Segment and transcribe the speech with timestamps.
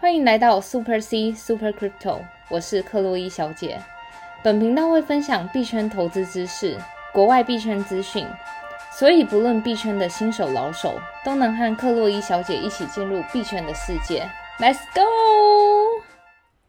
[0.00, 3.82] 欢迎来到 Super C Super Crypto，我是克洛伊小姐。
[4.44, 6.78] 本频道会分享币圈投资知识、
[7.12, 8.24] 国外币圈资讯，
[8.92, 14.30] 所以不论币圈的新手老手，都能和克洛伊小姐一起进入币圈的世界。
[14.60, 16.00] Let's go！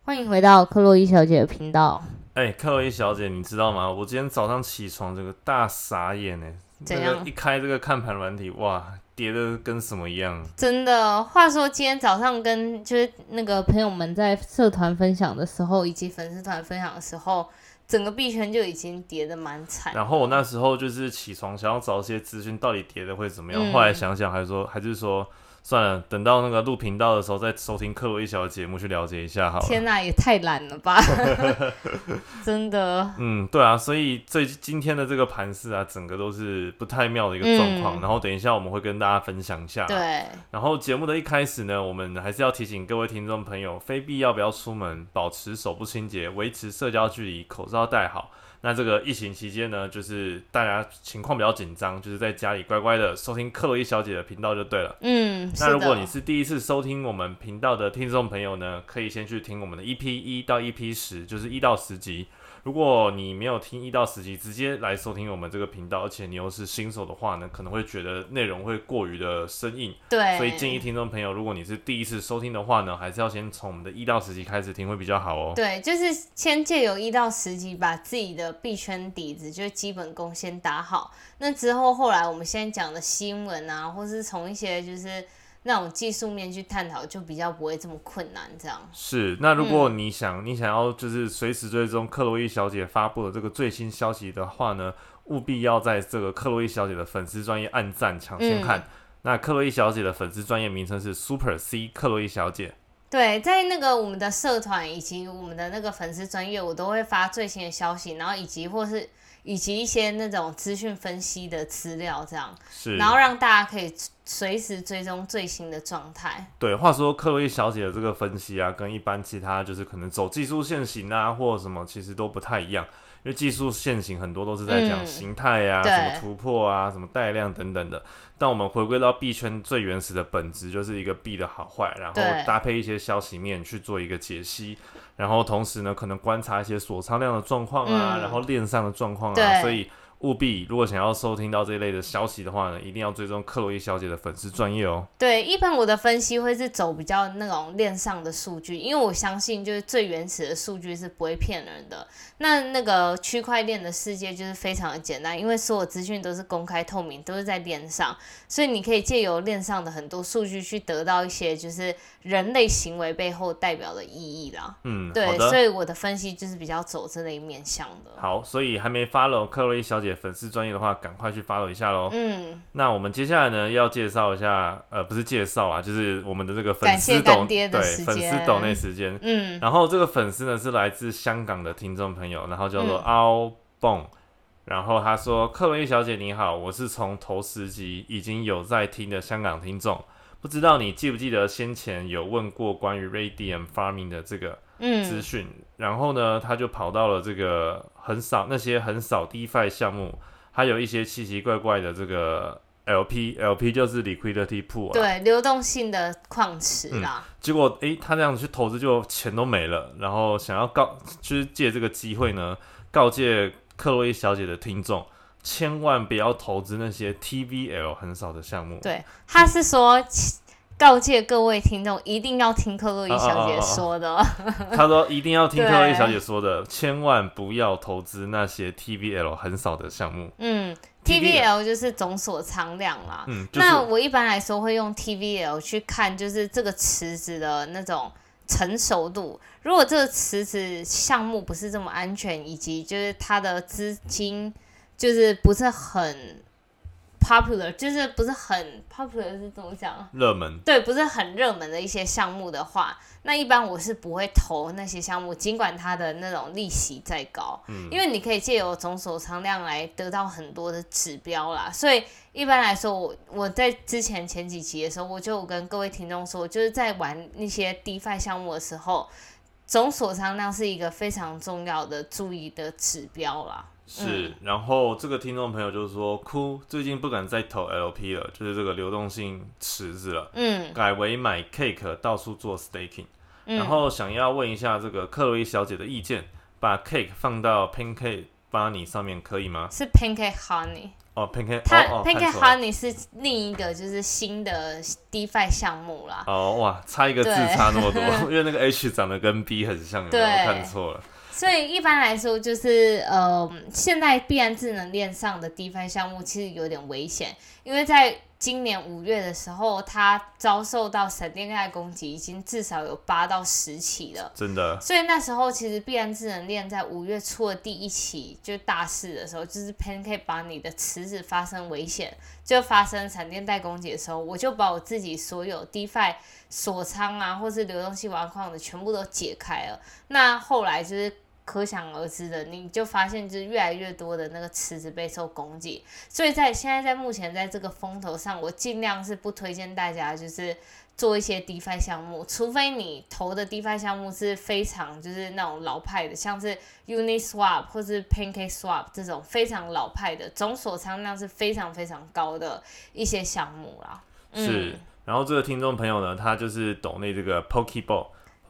[0.02, 2.04] 欢迎回到克洛伊小姐的频道。
[2.34, 3.91] 哎，克洛伊小姐，你知道吗？
[3.91, 6.48] 我今天早上起床，这个大傻眼呢。
[6.84, 7.23] 怎样？
[7.23, 8.88] 一开这个看盘软体，哇，
[9.20, 10.42] 跌的跟什么一样？
[10.56, 11.22] 真的。
[11.22, 17.50] 话说今天早上跟就是那个朋友们在社团分享的时候，以及粉丝团分享的时候，
[17.86, 19.94] 整个币圈就已经跌的蛮惨。
[19.94, 23.74] 然后我那时候就是起床想要找一些资讯，到底跌的会怎么样？
[23.74, 25.27] 后来想想，还是说，还是说。
[25.70, 29.66] 算了，等到那个录频道的时候再收听克洛伊小的节目去了解一下好了。
[29.68, 31.00] 天哪，也太懒了吧！
[32.44, 33.14] 真的。
[33.20, 38.02] 嗯，对啊，所以这今天的这个盘势啊，整个都是不太妙的一个状况。
[38.02, 39.86] 然后等一下我们会跟大家分享一下。
[39.86, 40.24] 对。
[40.50, 48.32] 然后节目的一开始呢，我们还是要提醒各位听众朋友，非必要不要出门，保持手部清洁，维持社交距离，口罩戴好。
[48.62, 54.96] 那这个疫情期间呢，就是大家情况比较紧张，就是在家里乖乖的收听克洛伊小姐的频道就对了。
[55.02, 62.27] 嗯，那如果你是第一次收听我们频道的听众朋友呢，可以先去听我们的 EP 一到 EP 十，就是一到十集。
[62.63, 69.94] 如果你没有听一到十集，直接来收听我们这个频道，而且你又是新手的话呢，可能会觉得内容会过于的生硬。
[70.09, 75.53] 对，所以建议听众朋友，如果你是第一次收听的话呢，还是要先从我们的一到十集开始听会比较好哦。
[75.56, 81.12] 对，就是先借由一到十集，把自己的币圈底子，就是基本功先打好。
[81.38, 85.25] 那之后，后来我们现在讲的新闻啊，或是从一些就是。
[85.69, 88.50] 那种技术面去探讨，就比较不会这么困难。
[88.57, 89.38] 这样是。
[89.39, 94.91] 那如果你想，你想要就是随时追踪克洛伊小姐发布的这个最新消息的话呢，
[95.25, 98.84] 务必要在这个克洛伊小姐的粉丝专业按赞抢先看。
[99.22, 102.73] 那克洛伊小姐的粉丝专业名称是 Super C 克洛伊小姐。
[103.12, 109.07] 对，在那个我们的社团以及我们的那个粉丝专业，我都会发最新的消息，然后以及或是。
[109.50, 113.92] 以及一些那种资讯分析的资料，这样，是，然后让大家可以
[114.24, 116.46] 随时追踪最新的状态。
[116.60, 122.86] 对，话说克洛伊小姐的这个分析啊，跟一般其他就是可能走技术线型啊，或什么，其实都不太一样。
[123.24, 128.02] 因为技术线型很多都是在讲形态啊，什么突破啊，什么带量等等的。
[128.38, 134.78] 但我们回归到币圈最原始的本质，就是一个币的好坏，然后搭配一些消息面去做一个解析。
[135.19, 139.91] 然后同时呢，可能观察一些锁仓量的状况啊，然后链上的状况啊，所以。
[140.19, 145.07] 务必，如果想要收听到这一类的消息的话呢，一定要追踪克洛伊小姐的粉丝专业哦。
[145.18, 152.06] 对，一般我的分析会是走比较那种链上的数据，因为我相信就是最原始的数据是不会骗人的。
[152.40, 158.13] 那那个区块链的世界就是非常的简单，因为所有资讯都是公开透明，都是在链上，
[158.50, 164.75] 所以你可以借由链上的很多数据去得到一些就是人类行为背后代表的意义啦。
[164.84, 168.12] 嗯，对，所以我的分析就是比较走这类面向的。
[168.18, 170.09] 好，所以还没 follow 克洛伊小姐。
[170.16, 172.09] 粉丝专业的话，赶快去 follow 一下喽。
[172.12, 179.18] 嗯，那我们接下来呢，要介绍一下，呃，不是介绍啊，就是我们的这个粉丝抖对粉丝抖那时间。
[179.22, 184.06] 嗯，然后这个粉丝呢是来自香港的听众朋友，然后叫做凹蹦，
[184.66, 190.03] 然后他说：“克洛伊小姐你好，我是从头十集已经有在听的香港听众，
[190.42, 195.46] 不知道你记不记得先前有问过关于 Radium Farming 的这个。”资讯，
[195.76, 200.18] 然后呢，他就跑到了这个很少那些很少 DeFi 项目，
[200.54, 207.26] 还有一些奇奇怪怪的这个 LP，LP 就是 Liquidity Pool，对，流动性的矿池啦。
[207.42, 212.58] 结果，诶，他这样子去投资就钱都没了，然后想要告，就是借这个机会呢，
[212.90, 215.06] 告诫克洛伊小姐的听众，
[215.44, 218.80] 千万不要投资那些 TVL 很少的项目。
[218.82, 220.04] 对，他是说。
[220.78, 224.16] 告诫各位听众，一定要听克洛伊小姐说的。
[224.72, 230.32] 他说一定要听克洛伊小姐说的，千万不要投资那些 TVL 很少的项目。
[230.38, 230.74] 嗯
[231.04, 233.26] ，TVL 就是总所仓量啦。
[233.28, 238.09] 嗯，那我一般来说会用 TVL 去看，就是这个池子的那种
[238.47, 239.38] 成熟度。
[239.64, 244.53] 如果这个池子项目不是这么安全，以及就是它的资金
[244.99, 246.43] 就是不是很。
[247.22, 250.09] popular 就是不是很 popular 是怎么讲？
[250.13, 261.69] 热门对，不是很热门的一些项目的话，那一般我是不会投那些项目，尽管它的那种利息再高，嗯，因为你可以借由总锁仓量来得到很多的指标啦。
[261.71, 269.07] 所以一般来说，我我在之前前几集的时候，我就跟各位听众说，就是在玩那些 DeFi 项目的时候，
[269.67, 273.65] 总锁仓量是一个非常重要的注意的指标啦。
[273.89, 283.06] 是，然后这个听众朋友就是说，哭，最近不敢再投 LP 了，就是这个流动性池子了，嗯，改为买 Cake 到处做 staking。
[283.45, 286.24] 然后想要问一下这个克洛伊小姐的意见，
[286.59, 289.68] 把 cake 放到 pancake bunny 上面可以吗？
[289.71, 290.89] 是 pancake honey。
[291.15, 294.80] 哦，pancake，它哦哦 pancake honey 是另一个就是新的
[295.12, 296.24] DeFi 项目啦。
[296.27, 301.03] 哦哇，差一个字差那么多，因为那个 H 长得跟 B 很像，有没有对看错了？
[301.39, 307.33] 所以一般来说，就是呃，现在必然智能链上的 DeFi 项目其实有点危险，
[307.63, 314.30] 因为在今年五月的时候，它遭受到闪电贷攻击，已经至少有八到十起了。
[314.36, 322.13] 真的，所以那时候其实必然智能链在五月初的第一起就大事的时候，就是 Pancake 把你的池子发生危险，
[322.44, 326.15] 就发生闪电带攻击的时候，我就把我自己所有 DeFi
[326.50, 329.80] 锁仓啊，或是流动性挖矿的全部都解开了。
[330.09, 331.13] 那后来就是。
[331.49, 340.55] 可想而知的，你就发现就是越来越多的那个池子备受攻击，所以在现在在目前在这个风头上，我尽量是不推荐大家就是
[340.95, 346.55] 做一些 DeFi 项目，除非你投的 DeFi 项目是非常就是那种老派的，像是
[346.85, 352.61] Uniswap 或是 PancakeSwap 这种非常老派的，总锁仓量是非常非常高的
[352.93, 354.03] 一些项目啦。
[354.35, 354.77] 是。
[355.03, 358.09] 然后这个听众朋友呢，他就是懂那这个 Pokeball。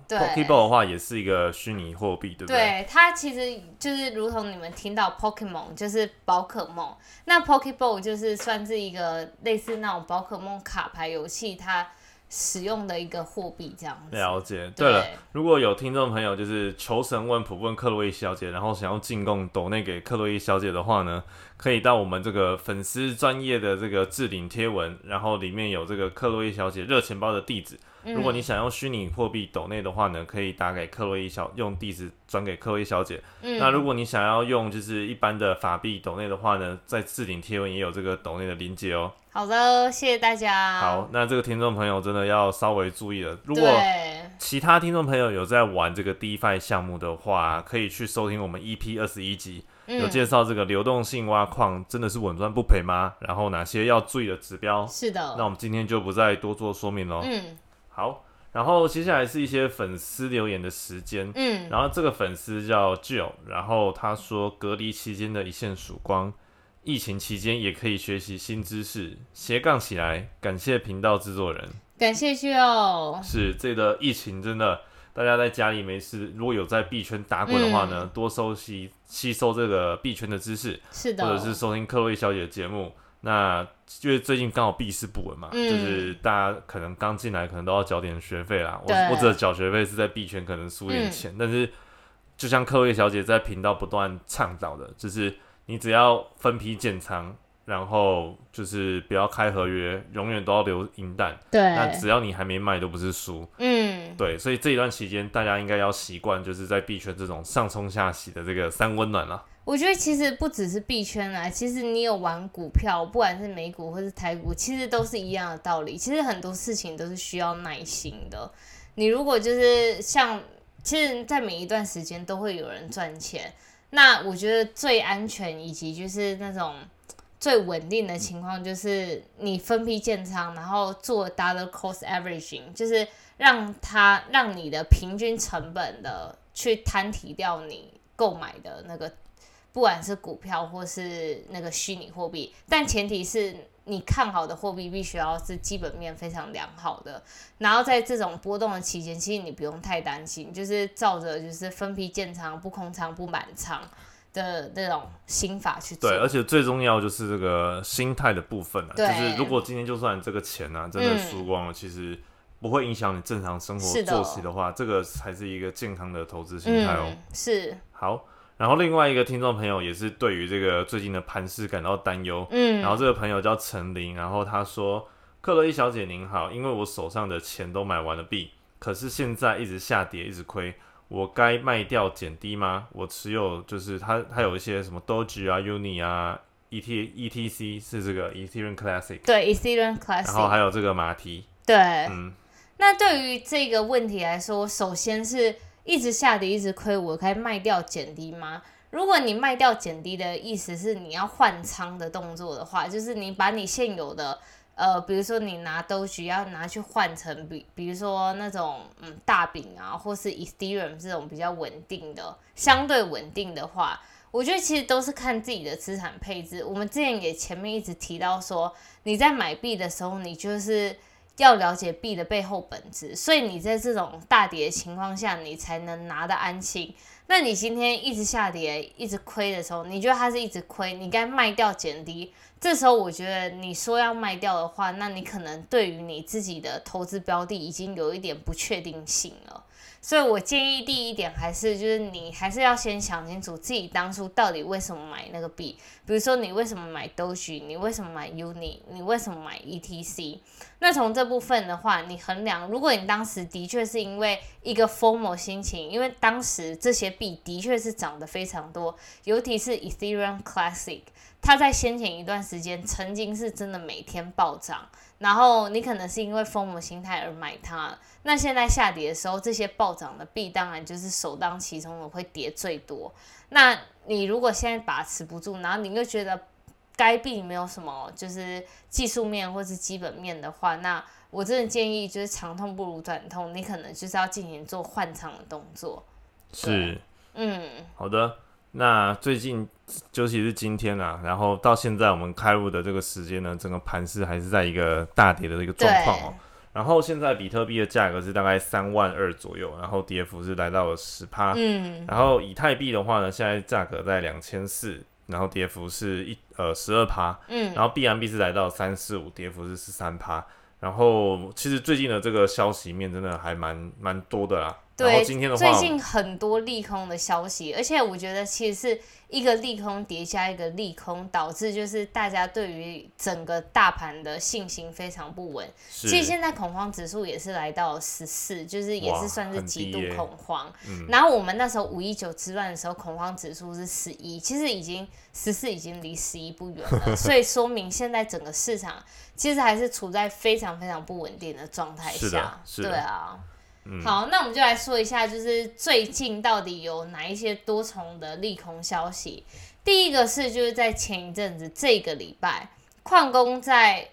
[0.09, 2.57] 对 Pokeball 的话也是一个虚拟货币，对不对？
[2.57, 6.91] 对，它其实就是如同你们听到 Pokemon 就是宝可梦，
[7.25, 11.87] 那 Pokeball 就是算是一个类似那种宝可梦卡牌游戏，它
[12.27, 14.17] 使用的一个货币这样子。
[14.17, 14.71] 了解。
[14.75, 21.23] 对对了，如果有听众朋友就是求神问卜问克洛伊小姐，然后想要进贡抖内给克洛伊小姐的话呢，
[21.55, 27.79] 可以到我们这个粉丝专业的这个置顶贴文，然后里面有这个克洛伊小姐热钱包的地址。
[28.05, 33.21] 如果你想用虚拟货币抖内的话呢，可以打给克洛伊小，用地址转给克洛伊小姐。
[33.41, 39.11] 嗯那如果你想要用就是一般的法币抖内的话呢，在置顶贴文也有这个抖内的连接哦。
[39.31, 40.79] 好的，谢谢大家。
[40.79, 43.37] 好，那这个听众朋友真的要稍微注意了。
[43.43, 43.69] 如果，
[44.39, 53.13] 其他听众朋友有在玩这个 DeFi 项目的话，可以去收听我们 EP 二十一集，有嗯，介绍这个流动性挖矿真的是稳赚不赔吗？
[53.19, 54.85] 然后哪些要注意的指标？
[54.87, 55.35] 是的。
[55.37, 57.21] 那我们今天就不再多做说明喽。
[57.23, 57.57] 嗯
[57.99, 58.23] 好，
[58.53, 61.29] 然后接下来是一些粉丝留言的时间。
[61.35, 66.31] 嗯，然后这个粉丝叫 Jill，然后他说隔离期间的一线曙光，
[66.85, 70.29] 疫情期间也可以学习新知识，斜杠起来。
[70.39, 71.69] 感谢频道制作人。
[71.97, 73.21] 感谢 Jill，。
[73.21, 74.79] 是这个疫情真的，
[75.11, 81.25] 大家在家里没事，如果有在币圈打滚的话呢，多收吸吸收这个币圈的知识，是的。
[81.25, 82.93] 或者是收听克洛伊小姐的节目。
[83.21, 83.65] 那
[84.01, 88.79] 因为最近刚好币市不稳嘛，嗯就是大家可能刚进来，可能都要缴点学费啦。
[88.83, 91.69] 我对我指的缴学费是在币圈可能输点钱，但是
[92.37, 95.35] 就像克位小姐在频道不断倡导的，就是
[95.65, 97.35] 你只要分批建仓。
[97.65, 101.37] 然后就是不要开合约，永远都要留银弹。
[101.51, 103.47] 那，只要你还没卖，都不是输。
[103.59, 109.45] 嗯，对，所以这一段期间，大家应该要习惯，就是在币圈这种上冲下洗的这个三温暖了。
[109.69, 115.95] 我觉得其实不只是币圈啊，其实你有玩股票，不管是美股或是台股，其实都是一样的道理。
[115.95, 118.51] 其实很多事情都是需要耐心的。
[118.95, 120.41] 你如果就是像，
[120.81, 123.53] 其实，在每一段时间都会有人赚钱。
[123.91, 126.73] 那我觉得最安全以及就是那种
[127.39, 133.07] 最稳定的情况，就是你分批建仓，然后做 dollar cost averaging，就是
[133.37, 139.13] 让它让你的平均成本的去摊提掉你购买的那个。
[139.71, 147.21] 不管是股票或是那个虚拟货币，但前提是你看好的货币必须要是基本面非常良好的。
[147.57, 153.81] 然后在这种波动的期间，其实你不用太担心，就是照着就是分批建仓、不空仓、不满仓
[154.31, 156.09] 的那种心法去做。
[156.09, 162.17] 对，而且最重要就是这个心态的部分啊，就是如果今天就算这个钱呢、啊、真的输光了，其实
[162.61, 167.05] 不会影响你正常生活作息的话，这个才是一个健康的投资心态哦。
[167.07, 168.23] 嗯，是，好，
[168.59, 175.07] 然后另外一个听众朋友也是对于这个最近的盘势感到担忧，嗯，然后这个朋友叫陈琳，然后他说
[175.39, 180.73] ：“克洛伊小姐您好，因为我手上的钱都买完了币，可是现在一直下跌，一直亏，
[181.07, 182.89] 我该卖掉减低吗？
[182.91, 186.37] 我持有就是他他有一些什么 Doge 啊、Uni 啊、
[186.69, 191.77] ET ETC 是这个 Ethereum Classic，对 Ethereum Classic，然后还有这个马蹄，对。
[192.09, 192.33] 嗯，
[192.75, 195.55] 那对于这个问题来说，首先是
[195.89, 198.61] 一直下跌，一直亏，我可以卖掉减低吗？
[198.91, 204.39] 如果你卖掉减低的意思是你要换仓的动作的话，就是你把你现有的
[204.75, 216.63] 呃，比如说你拿都需要拿去换成比比如说那种嗯大饼啊，或是 Ethereum 这种比较稳定的、相对稳定的话，我觉得其实都是看自己的资产配置。
[216.63, 218.71] 我们之前也前面一直提到说，
[219.03, 220.95] 你在买币的时候，你就是
[221.39, 226.93] 要了解币的背后本质，所以你在这种大跌的情况下，你才能拿得安心。
[227.27, 232.33] 那你今天一直下跌、一直亏的时候，你觉得它是一直亏，你该卖掉减低。
[232.59, 239.63] 这时候我觉得你说要卖掉的话，那你可能对于你自己的投资标的已经有一点不确定性了。
[240.01, 250.39] 所以我建议第一点还是就是你还是要先想清楚自己当初到底为什么买那个币，比如说你为什么买 Doge，你为什么买 Uni，你为什么买 ETC？
[250.79, 261.01] 那从这部分的话，你衡量，如果你当时的确是因为一个 formal 心情，因为当时这些币的确是涨得非常多，尤其是 Ethereum Classic，
[261.41, 264.87] 它在先前一段时间曾经是真的每天暴涨。
[265.19, 273.13] 然后你可能是因为疯魔心态而买它，那现在下跌的时候，这些暴涨的币当然就是首当其冲的会跌最多。
[273.49, 276.39] 那你如果现在把持不住，然后你又觉得
[276.95, 286.03] 该币没有什么就是技术面或是基本面的话，那我真的建议就是长痛不如短痛，你可能就是要进行做换仓的动作。
[286.53, 286.99] 是，
[287.33, 288.37] 嗯，好的。
[288.71, 289.67] 那最近，
[290.13, 296.33] 尤其是今天啊，然后到现在我们开入的这个时间呢，整个盘势还是在一个大跌的一个状况哦。
[296.71, 301.53] 然后现在比特币的价格是大概三万二左右，然后跌幅是来到了十趴。
[301.57, 302.05] 嗯。
[302.07, 307.37] 然后以太币的话呢，现在价格在两千四，然后跌幅是一呃十二趴。
[307.47, 307.73] 嗯。
[307.73, 310.45] 然后 B M B 是来到三四五，跌幅是十三趴。
[310.79, 314.77] 然后其实最近的这个消息面真的还蛮蛮多的啦。
[314.99, 325.67] 对，今天的最近很多利空的消息，而且我觉得其实是一个利空叠加一个利空，导致就是大家对于整个大盘的信心非常不稳。
[325.89, 330.71] 其实现在恐慌指数也是来到十四，就是也是算是极度恐慌。
[331.07, 339.01] 然后我们那时候五一九之乱的时候，恐慌指数是十一，其实已经十四已经离十一不远了， 所以说明现在整个市场
[339.35, 342.61] 其实还是处在非常非常不稳定的状态下。
[342.75, 343.39] 对啊。
[344.03, 349.43] 好，那我们就来说一下，就是最近到底有哪一些多重的利空消息。
[349.83, 352.69] 第一个是，就是在前一阵子这个礼拜，
[353.01, 354.07] 矿工在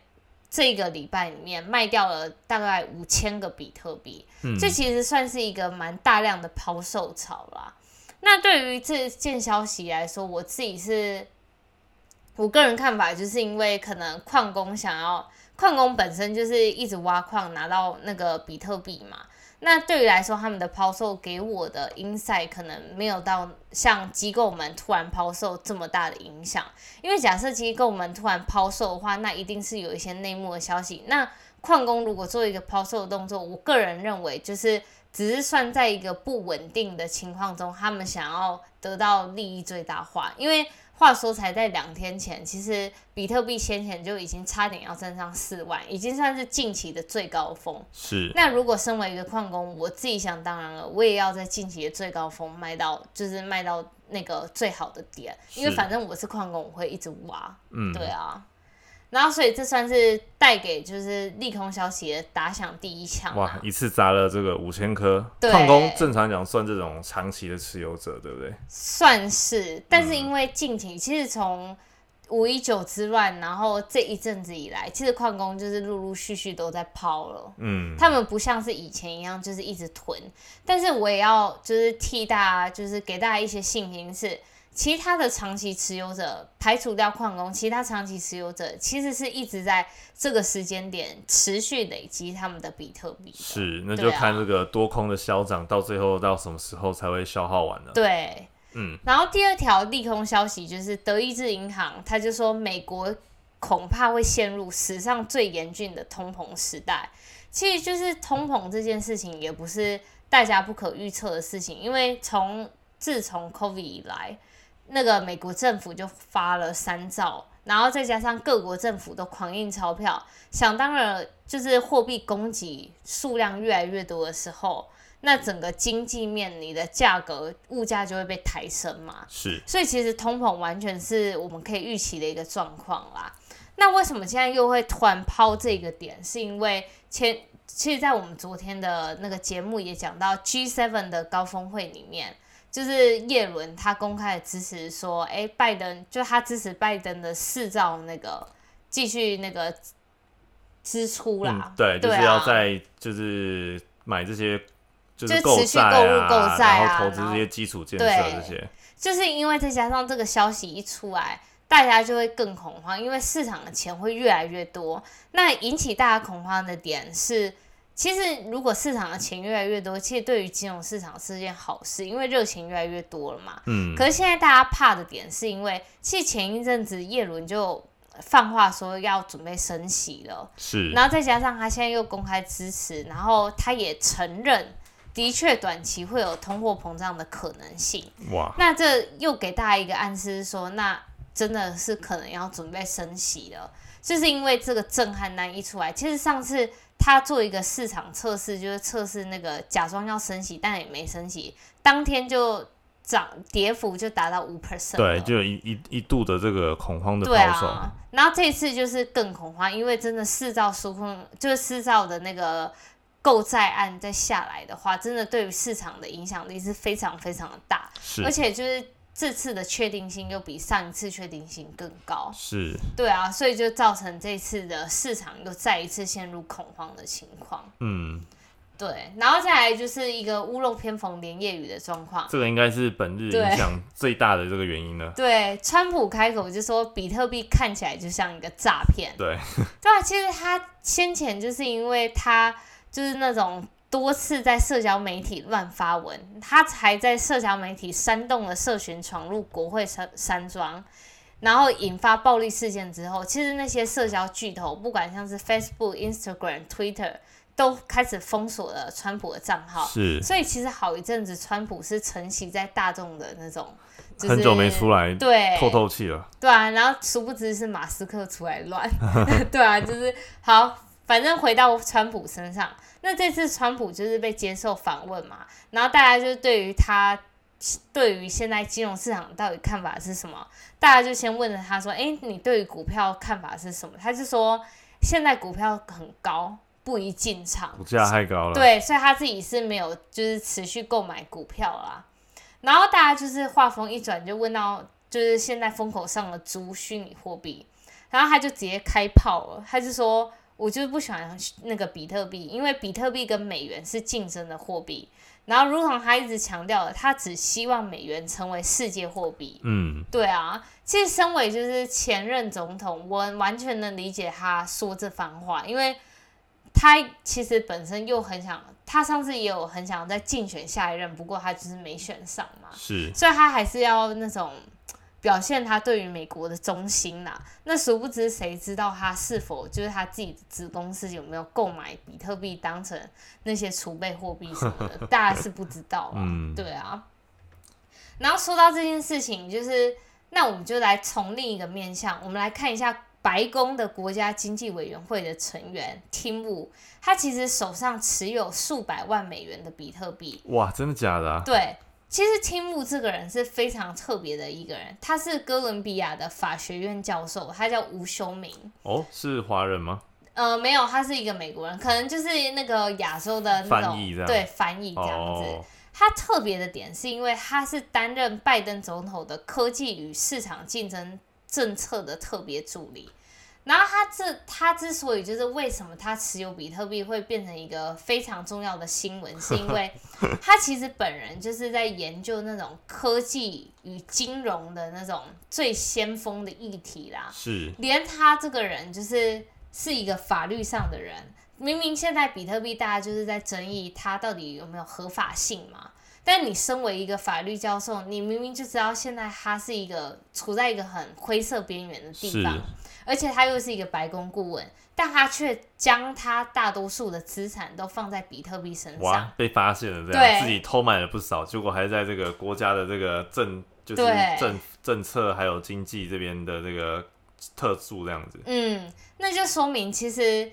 [0.48, 4.24] 这个礼拜里面卖掉了大概五千个比特币，
[4.58, 7.74] 这其实算是一个蛮大量的抛售潮啦。
[8.20, 11.26] 那对于这件消息来说，我自己是
[12.36, 19.18] 我个人看法，就是因为可能矿工想要，矿工本身就是一直挖矿拿到那个比特币嘛。
[19.60, 26.64] 那对于来说，他们的抛售给我的 insight 可能没有到像机构们突然抛售这么大的影响。
[27.02, 31.04] 因为假设机构们突然抛售的话，那一定是有一些内幕的消息。
[31.06, 31.28] 那
[31.60, 34.80] 矿工如果做一个抛售的动作，我个人认为就是
[35.12, 40.66] 只是算在一个不稳定的情况中，他们想要得到利益最大化，因为。
[40.98, 47.84] 话说，才在两天前，其实比特币先前就已经差点要站上四万，已经算是近期的最高峰。
[47.92, 48.32] 是。
[48.34, 57.56] 那如果身为一个矿工，我自己想当然了，我也要在近期的最高峰卖到，就是卖到那个最好的点，因为反正我是矿工，我会一直挖。
[57.70, 57.92] 嗯。
[57.92, 58.42] 对啊。
[59.08, 63.34] 然后，所以这算是带给就是利空消息的打响第一枪。
[63.36, 63.58] 哇！
[63.62, 68.52] 一次砸了这个五千颗，矿工正常讲算这种长期的持有者，对不对？
[68.68, 71.74] 算是，但是因为近期其实从
[72.30, 77.52] 五一九之乱，然后这一阵子以来，其实矿工就是陆陆续续都在抛了。
[77.58, 80.20] 嗯，他们不像是以前一样就是一直囤，
[80.64, 84.38] 但是我也要就是替大家就是给大家一些信心是。
[84.76, 93.32] 其他的长期持有者排除掉矿工，其他长期持有者其实是一直在这个时间点持续累积他们的比特币。
[93.34, 97.90] 是，那就看这个多空的消涨到最后到什么时候才会消耗完呢？
[97.94, 98.98] 对，嗯。
[99.06, 103.16] 然后第二条利空消息就是德意志银行，他就说美国
[103.58, 107.10] 恐怕会陷入史上最严峻的通膨时代。
[107.50, 114.38] 其实就是通膨这件事情也不是大家不可预测的事情，因为从自从 COVID 以来。
[114.88, 124.88] 那个美国政府就发了三兆，然后再加上各国政府都狂印钞票，想当然就是货币供给数量越来越多的时候，
[125.22, 129.26] 那整个经济面你的价格物价就会被抬升嘛。
[129.28, 133.34] 是，所以其实通膨完全是我们可以预期的一个状况啦。
[133.76, 136.22] 那为什么现在又会突然抛这个点？
[136.22, 142.36] 是因为前其实，在我们昨天的那个节目也讲到 G7 的高峰会里面。
[142.70, 148.46] 就是叶伦他公开的支持说，哎，拜登就他支持拜登的四兆那个
[148.90, 149.74] 继续那个
[150.82, 154.60] 支出啦，对，就是要在就是买这些
[155.16, 165.02] 就是持续购物购债啊，然后投资这些基础建设这些，就是因为再加上这个消息一出来，大家就会更恐慌，因为市场的钱会越来越多。
[165.32, 167.52] 那引起大家恐慌的点是，
[167.96, 173.60] 其实如果市场的钱越来越多，其实对于金融市场是件好事，因为热情越来越多了嘛。
[173.64, 173.96] 嗯。
[173.96, 177.82] 可是现在大家怕的点是因为，其实前一阵子叶伦就
[178.20, 180.90] 放话说要准备升息了，是。
[180.90, 184.74] 然后再加上他现在又公开支持，然后他也承认，
[185.14, 188.04] 的确短期会有通货膨胀的可能性。
[188.30, 188.54] 哇。
[188.58, 191.00] 那这又给大家一个暗示，说那。
[191.36, 195.92] 真的是可能要准备升息了，就是因为这个震撼单一出来。
[195.92, 196.66] 其实上次
[196.98, 202.66] 他做一个市场测试，就是测试那个假装要升息，但也没升息，当天就
[203.02, 204.96] 涨跌幅就达到五 percent。
[204.96, 207.66] 对，就一一一度的这个恐慌的抛售。
[208.10, 212.72] 然后这次就是更恐慌，因为真的四兆纾困，就是四兆的那个
[213.22, 217.90] 购债案再下来的话，真的对于市场的影响力是非常非常的大，
[218.24, 218.84] 而且就是。
[219.18, 227.64] 这次的确定性又比上一次确定性更高，是，对啊，所以就造成这次的市场又再一次陷入恐慌的情况。
[227.80, 228.20] 嗯，
[228.76, 235.10] 对，然后再来就是一个屋漏偏逢连夜雨的状况，这个应该是本日影响最大的这个原因了。
[235.16, 239.14] 对，川普开口就说比特币看起来就像一个诈骗。
[239.16, 239.38] 对，
[239.80, 242.54] 对啊，其实他先前就是因为他
[242.90, 243.66] 就是那种。
[243.96, 250.84] 多次在社交媒体乱发文，他才在社交媒体煽动了社群闯入国会山山庄，
[251.40, 257.14] 然后引发暴力事件之后，其实那些社交巨头，不管像是 Facebook、Instagram、Twitter，
[257.56, 259.86] 都开始封锁了川普的账号。
[259.86, 263.66] 是，所以其实好一阵子，川普是承袭在大众的那种，
[264.20, 266.28] 很久没出来，对，透透气了。
[266.38, 268.86] 对啊，然后殊不知是马斯克出来乱，
[269.50, 270.76] 对啊，就是好，
[271.06, 272.68] 反正回到川普身上。
[273.06, 277.16] 那这次川普就是被接受访问嘛，然后大家就对于他
[277.92, 280.44] 对于现在金融市场到底看法是什么？
[280.80, 284.60] 大家就先问了他说：“哎，你对于股票看法是什么？”他就说
[285.00, 292.04] ：“现在股票很高，不宜进场，股价太高了。”对，所以他自己是没有就是持续购买股票啦。
[292.62, 297.64] 然后大家就是话锋一转，就问到就是现在风口上的猪虚拟货币，
[298.10, 300.32] 然后他就直接开炮了，他就说。
[300.56, 305.08] 我就是不喜欢那个比特币，因为比特币跟美元是竞争的货币。
[305.44, 309.60] 然后，如同他一直强调的，他只希望美元成为世界货币。
[309.62, 310.60] 嗯，对啊。
[310.84, 315.96] 其实，身为就是前任总统，我完全能理解他说这番话，因为
[316.74, 322.70] 他其实本身又很想，他上次也有很想再竞选下一任，不过他就是没选上嘛。
[322.74, 324.50] 是，所以他还是要那种。
[325.20, 327.32] 表现他对于美国的忠心呐，
[327.64, 333.00] 那殊不知谁知道他是否就是他自己的子公司有没有购买比特币当成
[333.42, 336.22] 那些储备货币什么的， 大家是不知道啊。
[336.54, 337.02] 对啊。
[338.18, 339.96] 然后说到这件事情，就是
[340.30, 346.68] 那我们就来从另一个面向，我们来看一下白宫的国家经济委员会的成员 Tim Wu，
[347.02, 350.40] 他其实手上持有数百万美元的比特币。
[350.46, 351.42] 哇，真的假的？
[351.44, 351.76] 对。
[352.08, 358.54] 其实青木这个人是非常特别的一个人，他是哥伦比亚的法学院教授，他叫吴修明。
[358.82, 360.00] 哦，是华人吗？
[360.34, 365.64] 呃，没有，他是一个美国人，可能就是那个亚洲的那种对翻译这样子。
[365.92, 373.10] 他特别的点是因为他是担任拜登总统的科技与市场竞争政策的特别助理。
[373.66, 379.90] 然后他这他之所以就是为什么他持有比特币会变成一个非常重要的新闻， 是因为
[380.40, 387.28] 他其实本人就是在研究那种科技与金融的那种最先锋的议题啦。
[387.34, 391.16] 是，连他这个人就是是一个法律上的人，
[391.56, 395.90] 明明现在比特币大家就是在争议它到底有没有合法性嘛。
[396.22, 402.60] 但你身为一个法律教授，你明明就知道现在它是一个处在一个很灰色边缘的地方。
[403.06, 414.02] 而且他又是一个白宫顾问，但他却将他大多数的资产都放在比特币身上哇，被发现了，这样自己偷买了不少，结果还在这个国家的这个政就是
[414.38, 417.06] 政政策还有经济这边的这个
[417.54, 418.40] 特殊这样子。
[418.44, 420.50] 嗯，那就说明其实。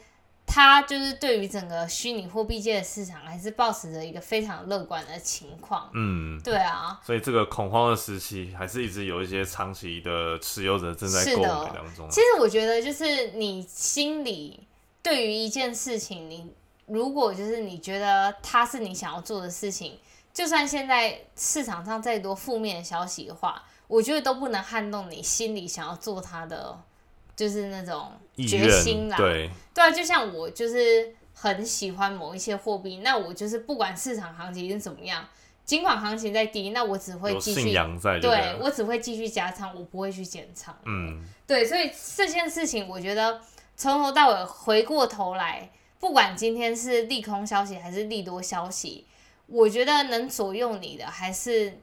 [0.53, 5.89] 他就是对于整个虚拟货币界的市场，还是保持着一个非常乐观的情况。
[5.95, 7.01] 嗯，对啊。
[7.03, 12.07] 所以这个恐慌的时期，还是一直有一些长期的持有者正在购买当中。
[12.07, 14.67] 其实我觉得，就是你心里
[15.01, 16.53] 对于一件事情，你
[16.85, 19.97] 如果就是你觉得它是你想要做的事情，
[20.31, 26.79] 就算现在市场上再多负面的消息的话，我觉得都不能撼动你心里想要做它的。
[27.35, 29.49] 就是那种决心啦，对。
[29.73, 35.27] 对啊，就像我就是很喜欢某一些货币，那我就是不管市场行情是怎么样，
[35.65, 40.77] 尽管行情在低，那我只会继续在，对我只会继续加仓，我不会去减仓。
[40.85, 43.41] 嗯，对，所以这件事情，我觉得
[43.75, 49.05] 从头到尾回过头来，不管今天是利空消息还是利多消息，
[49.47, 51.79] 我觉得能左右你的，还是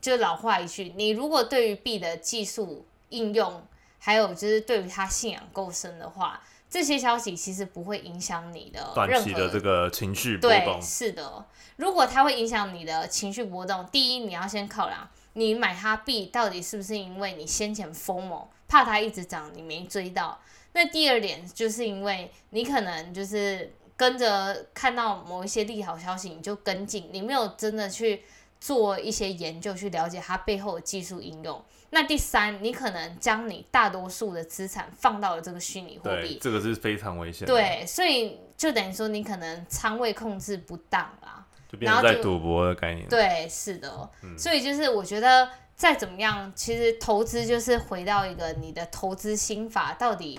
[0.00, 3.62] 就老话一句，你如果对于币的技术应用，
[3.98, 6.40] 还有就是对于他信仰够深的话。
[6.70, 10.78] 这些消息其实不会影响你的短期的这个情绪波动。
[10.78, 11.46] 对，是的。
[11.76, 20.38] 如果它会影响你的情绪波动，第一你要先考量，你买它币到底是不是因为你先前疯猛，怕它一直涨，你没追到。
[20.74, 28.24] 那第二点就是因为你可能就是跟着看到某一些利好消息，你就跟进，你没有真的去
[28.60, 31.64] 做一些研究去了解它背后的技术应用。
[31.90, 37.46] 那第三，你可能将你大多数的资产放到了这个虚拟货币，这个是非常危险。
[37.46, 43.08] 对，所以就等于说你可能仓位控制不当啦，就变成在赌博的概念。
[43.08, 44.10] 对，是的。
[44.36, 50.38] 所以就是我觉得再怎么样，其实投资就是回到一个你的投资心法，到底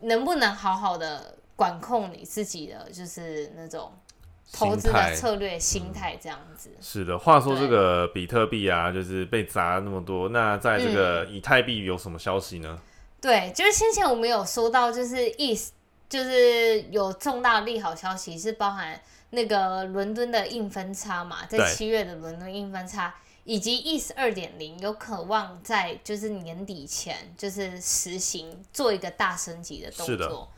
[0.00, 3.92] 能不能好好的管控你自己的，就是那种。
[4.52, 7.18] 投资的策略、心态这样子是的。
[7.18, 12.78] 话说这个比特币啊，就是被砸那么多，那在这个以太币有什么消息呢？
[13.20, 15.72] 对，就是先前我们有说到，就是意思
[16.08, 30.50] 就是有重大利好消息，是包含那个伦敦的硬分差嘛，在七月的伦敦硬分差，以及 ETH 二点零有渴望在就是年底前就是实行做一个大升级的动作。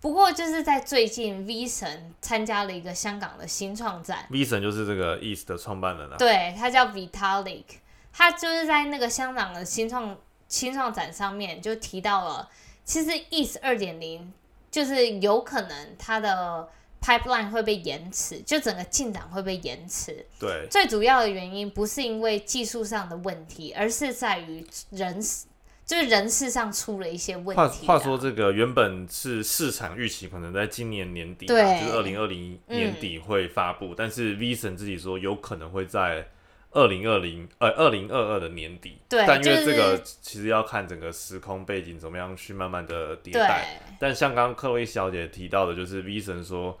[0.00, 4.26] 不过就是在最近，V 神参加了一个香港的新创展。
[4.30, 6.16] V 神就是这个 East 的创办人啊。
[6.16, 7.64] 对，他叫 Vitalik，
[8.10, 10.16] 他就是在那个香港的新创
[10.48, 12.48] 新创展上面就提到了，
[12.82, 14.32] 其实 East 二点零
[14.70, 16.66] 就是有可能它的
[17.02, 20.26] pipeline 会被延迟，就整个进展会被延迟。
[20.38, 25.22] 对，最主要的原因不是因为技术上的问题，而是在于人。
[25.90, 27.84] 就是人事上出了一些问题。
[27.84, 36.28] 话话说，这个原本是市场预期，可能在今年年底，就是二零二零年底会发布，但是 V 神自己说有可能会在
[36.70, 38.98] 二零二零呃二零二二的年底。
[39.08, 43.82] 对，但因为这个其实要看整个时空背景怎么样去慢慢的迭代。
[43.98, 46.78] 但像刚刚克洛伊小姐提到的，就是 V 神说。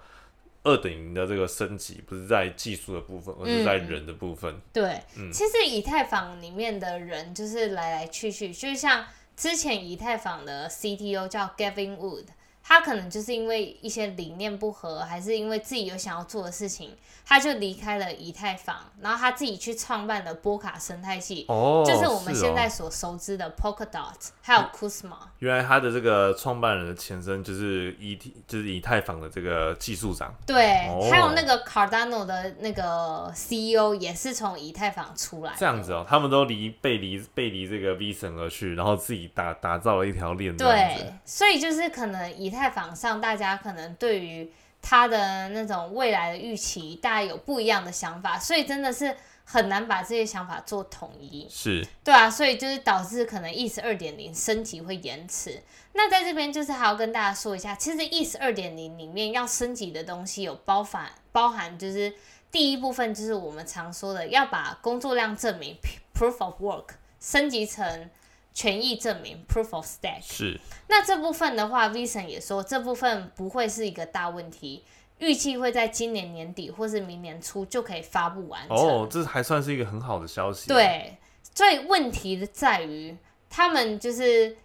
[0.62, 4.60] 二点零的这个升级不是在技术的部分，而是在人的部分。
[4.72, 5.00] 对，
[5.32, 12.26] 其实以太坊里面的人就是来来去去，就像之前以太坊的 CTO 叫 Gavin Wood。
[12.70, 25.16] 他可能就是因为一些理念不合，还是因为自己有想要做的事情，他就离开了以太坊，然后他自己去创办了波卡生态系，哦就是我们现在所熟知的 Polkadot，还有 Kusma。
[25.40, 28.14] 原来他的这个创办人的前身就是以
[28.46, 30.32] 就是以太坊的这个技术长。
[30.46, 35.52] 对，还有那个 Cardano 的那个 CEO 也是从以太坊出来。
[35.58, 40.56] 这样子哦，他们都离背离背离这个 V 神而去，然后自己打打造了一条链。
[40.56, 42.59] 对，所以就是可能以太。
[42.60, 51.46] 在坊上，大家可能对于他的那种未来的预期，大家有不一样的想法，所以真的是很难把这些想法做统一。
[51.50, 55.62] 是，对啊，所以就是导致可能 ETH 二点零升级会延迟。
[55.92, 62.12] 那在这边就是还要跟大家说一下，其实 ETH 二点零里面要升级的东西有包含包含，就是
[62.50, 65.76] 第一部分就是我们常说的要把工作量证明
[66.14, 68.10] （proof of work） 升级成。
[68.52, 74.84] 权益证明 （Proof of Stake） 是，那这部分的话，Vision 也说这部分不会是一个大问题，
[75.18, 78.76] 预计会在今年年底或是明年初就可以发布完成。
[78.76, 80.68] 哦，这还算是一个很好的消息。
[80.68, 81.16] 对，
[81.54, 83.16] 最问题的在于，
[83.48, 84.56] 他们就是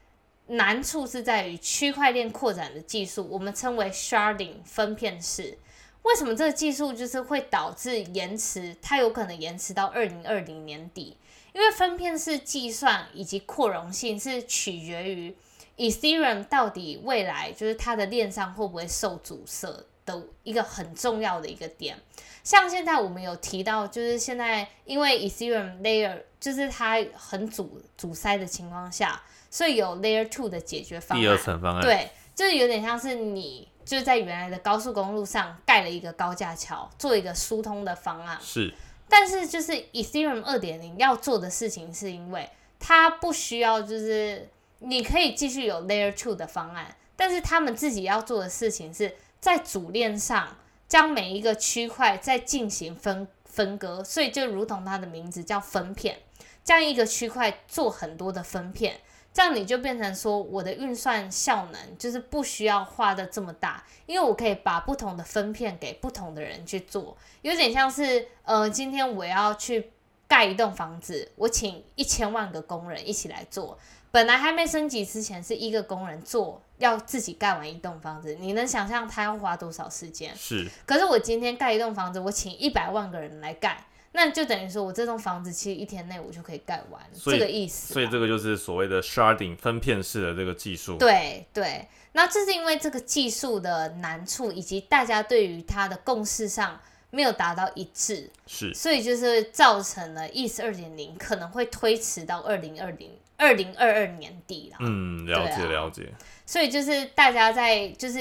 [0.47, 5.57] 难处是在于区块链扩展的技术，我们称为 Sharding 分片式。
[6.01, 8.75] 为什么这个技术就是会导致延迟？
[8.81, 11.17] 它有可能延迟到二零二零年底。
[11.55, 15.33] 因为分片式计算以及扩容性是取决于
[15.77, 19.73] Ethereum 到底未来就是它的链上会不会受阻塞
[20.05, 21.97] 的一个很重要的一个点。
[22.43, 31.23] 像现在我们有提到，就是现在因为 Ethereum Layer 就是它很阻阻塞的情况下，所以有 Layer Two 的解决方案。
[31.23, 31.81] 第二层方案。
[31.81, 38.37] 对，就是有点像是你就是在原来的高速公路上盖了一个高架桥，做一个疏通的方案。
[38.41, 38.73] 是。
[39.07, 56.19] 但是就是 Ethereum 二点零要做的事情，是因为它不需要，就是你可以继续有 Layer Two 的方案，但是他们自己要做的事情是在主链上将每一个区块再进行分分割，所以就如同它的名字叫分片，
[56.63, 58.99] 将一个区块做很多的分片，
[59.35, 69.91] 这样你就变成说我的运算效能就是不需要画的这么大，因为我可以把不同的分片给不同的人去做，有点像是呃，今天我要去
[70.25, 73.77] 盖一栋房子，我请一千万个工人一起来做。
[74.09, 80.33] 本来还没升级之前，是一个工人做，要自己盖完一栋房子，你能想象他要花多少时间？
[80.37, 80.65] 是。
[80.85, 87.93] 可是我今天盖一栋房子，我请一百万个人来盖，那就等于说我这栋房子其实一天内我就可以盖完，这个意思。
[87.93, 90.97] 所以这个就是所谓的 sharding 分片式的这个技术。
[90.97, 96.79] 对对，那这是因为这个技术的难处，以及大家对于它的共识上
[97.11, 103.11] 没有达到一致，是，所以就是造成了 ES 二点零可能会推迟到二零二零。
[103.37, 106.09] 二零二二年底了，嗯，了解了解。
[106.45, 108.19] 所以就是大家在就是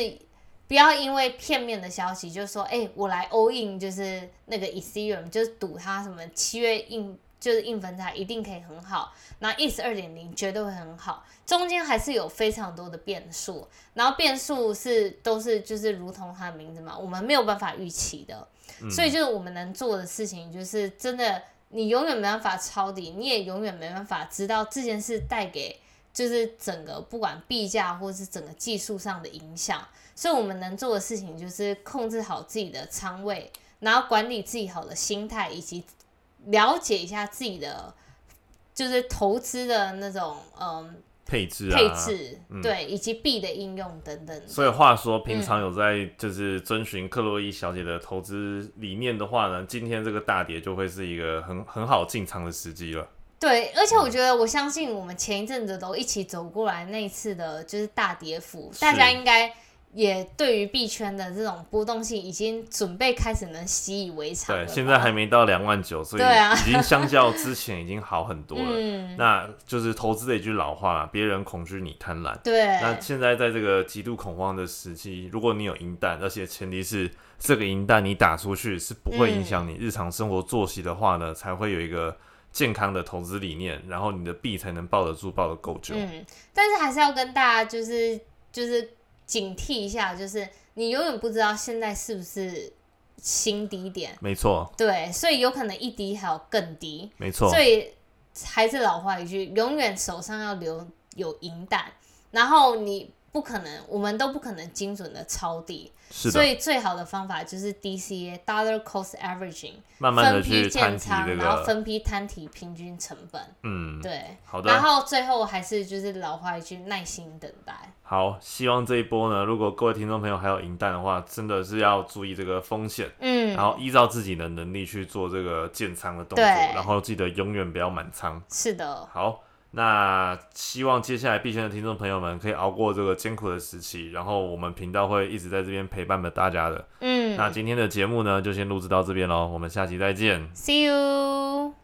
[0.67, 18.49] 不要因为片面的消息，就说哎，我来 all in，就是那个 Ethereum，就是赌它什么七月印就是印分叉一定可以很好，那 ETH 二点零绝对会很好，中间还是有非常多的变数，然后变数是都是就是如同它的名字嘛，我们没有办法预期的，
[18.91, 21.43] 所以就是我们能做的事情就是真的。
[21.71, 25.81] 你永远没办法抄底，你也永远没办法知道这件事带给
[26.13, 29.85] 就是整个不管币价或是整个技术上的影响。
[30.15, 33.51] 所以我们能做的事情就是控制好自己的仓位，
[33.81, 35.85] 然后管理自己好的心态，以及
[36.47, 37.95] 了解一下自己的
[38.75, 40.97] 就是投资的那种嗯。
[41.27, 44.43] 配置啊，配置对，以及币的应用等等。
[44.47, 53.09] 所以话说，平常有在就是遵循克洛伊小姐的投资理念的话呢，今天这个大跌就会是一个很很好进场的时机了。
[53.41, 59.51] 对，而且我觉得，我相信我们前一阵子都一起走过来那一次的就是大跌幅，大家应该。
[59.95, 64.57] 也对于币圈的这种波动性，已经准备开始能习以为常。
[64.57, 68.71] 对，现在还没到两万九，所以已经相较之前已经好很多了。
[68.75, 72.37] 嗯，那就是投资的一句老话别人恐惧你贪婪。
[72.43, 72.67] 对。
[72.83, 82.17] 那现在在这个极度恐慌的时期，如果你有银弹，而且前提是这个银弹你打出去是不会影响你日常生活作息的话呢，才会有一个
[82.51, 85.95] 健康的投资理念，然后你的币才能抱得住、抱得够久。
[85.97, 88.91] 嗯，但是还是要跟大家就是就是。
[89.27, 92.73] 警惕一下，就是你永远不知道现在是不是
[93.19, 94.17] 新低点。
[94.21, 94.71] 没错。
[94.77, 97.11] 对，所以有可能一低还有更低。
[97.17, 97.49] 没错。
[97.49, 97.91] 所以
[98.45, 101.93] 还是老话一句，永远手上要留有银弹，
[102.31, 105.91] 然后你不可能，我们都不可能精准的抄底。
[106.09, 113.43] 所以最好的方法就是 DCA（Dollar Cost Averaging），慢慢的去摊提然后分批摊提平均成本。
[113.65, 114.37] 嗯，对。
[114.45, 114.71] 好的。
[114.71, 117.75] 然后最后还是就是老话一句，耐心等待。
[118.05, 123.11] 好，希望这一波呢，如果各位听众朋友还有银弹的话，真的是要注意这个风险。
[123.19, 123.57] 嗯。
[123.57, 128.41] 然后依照自己的能力去做这个建仓的动作，然后记得永远不要满仓。
[128.49, 129.05] 是的。
[129.13, 129.43] 好。
[129.75, 136.87] 那希望接下来币圈的听众朋友们可以熬过这个艰苦的时期，然后我们频道会一直在这边陪伴着大家的。
[137.01, 141.84] 嗯，那今天的节目呢，就先录制到这边喽，我们下期再见，See you。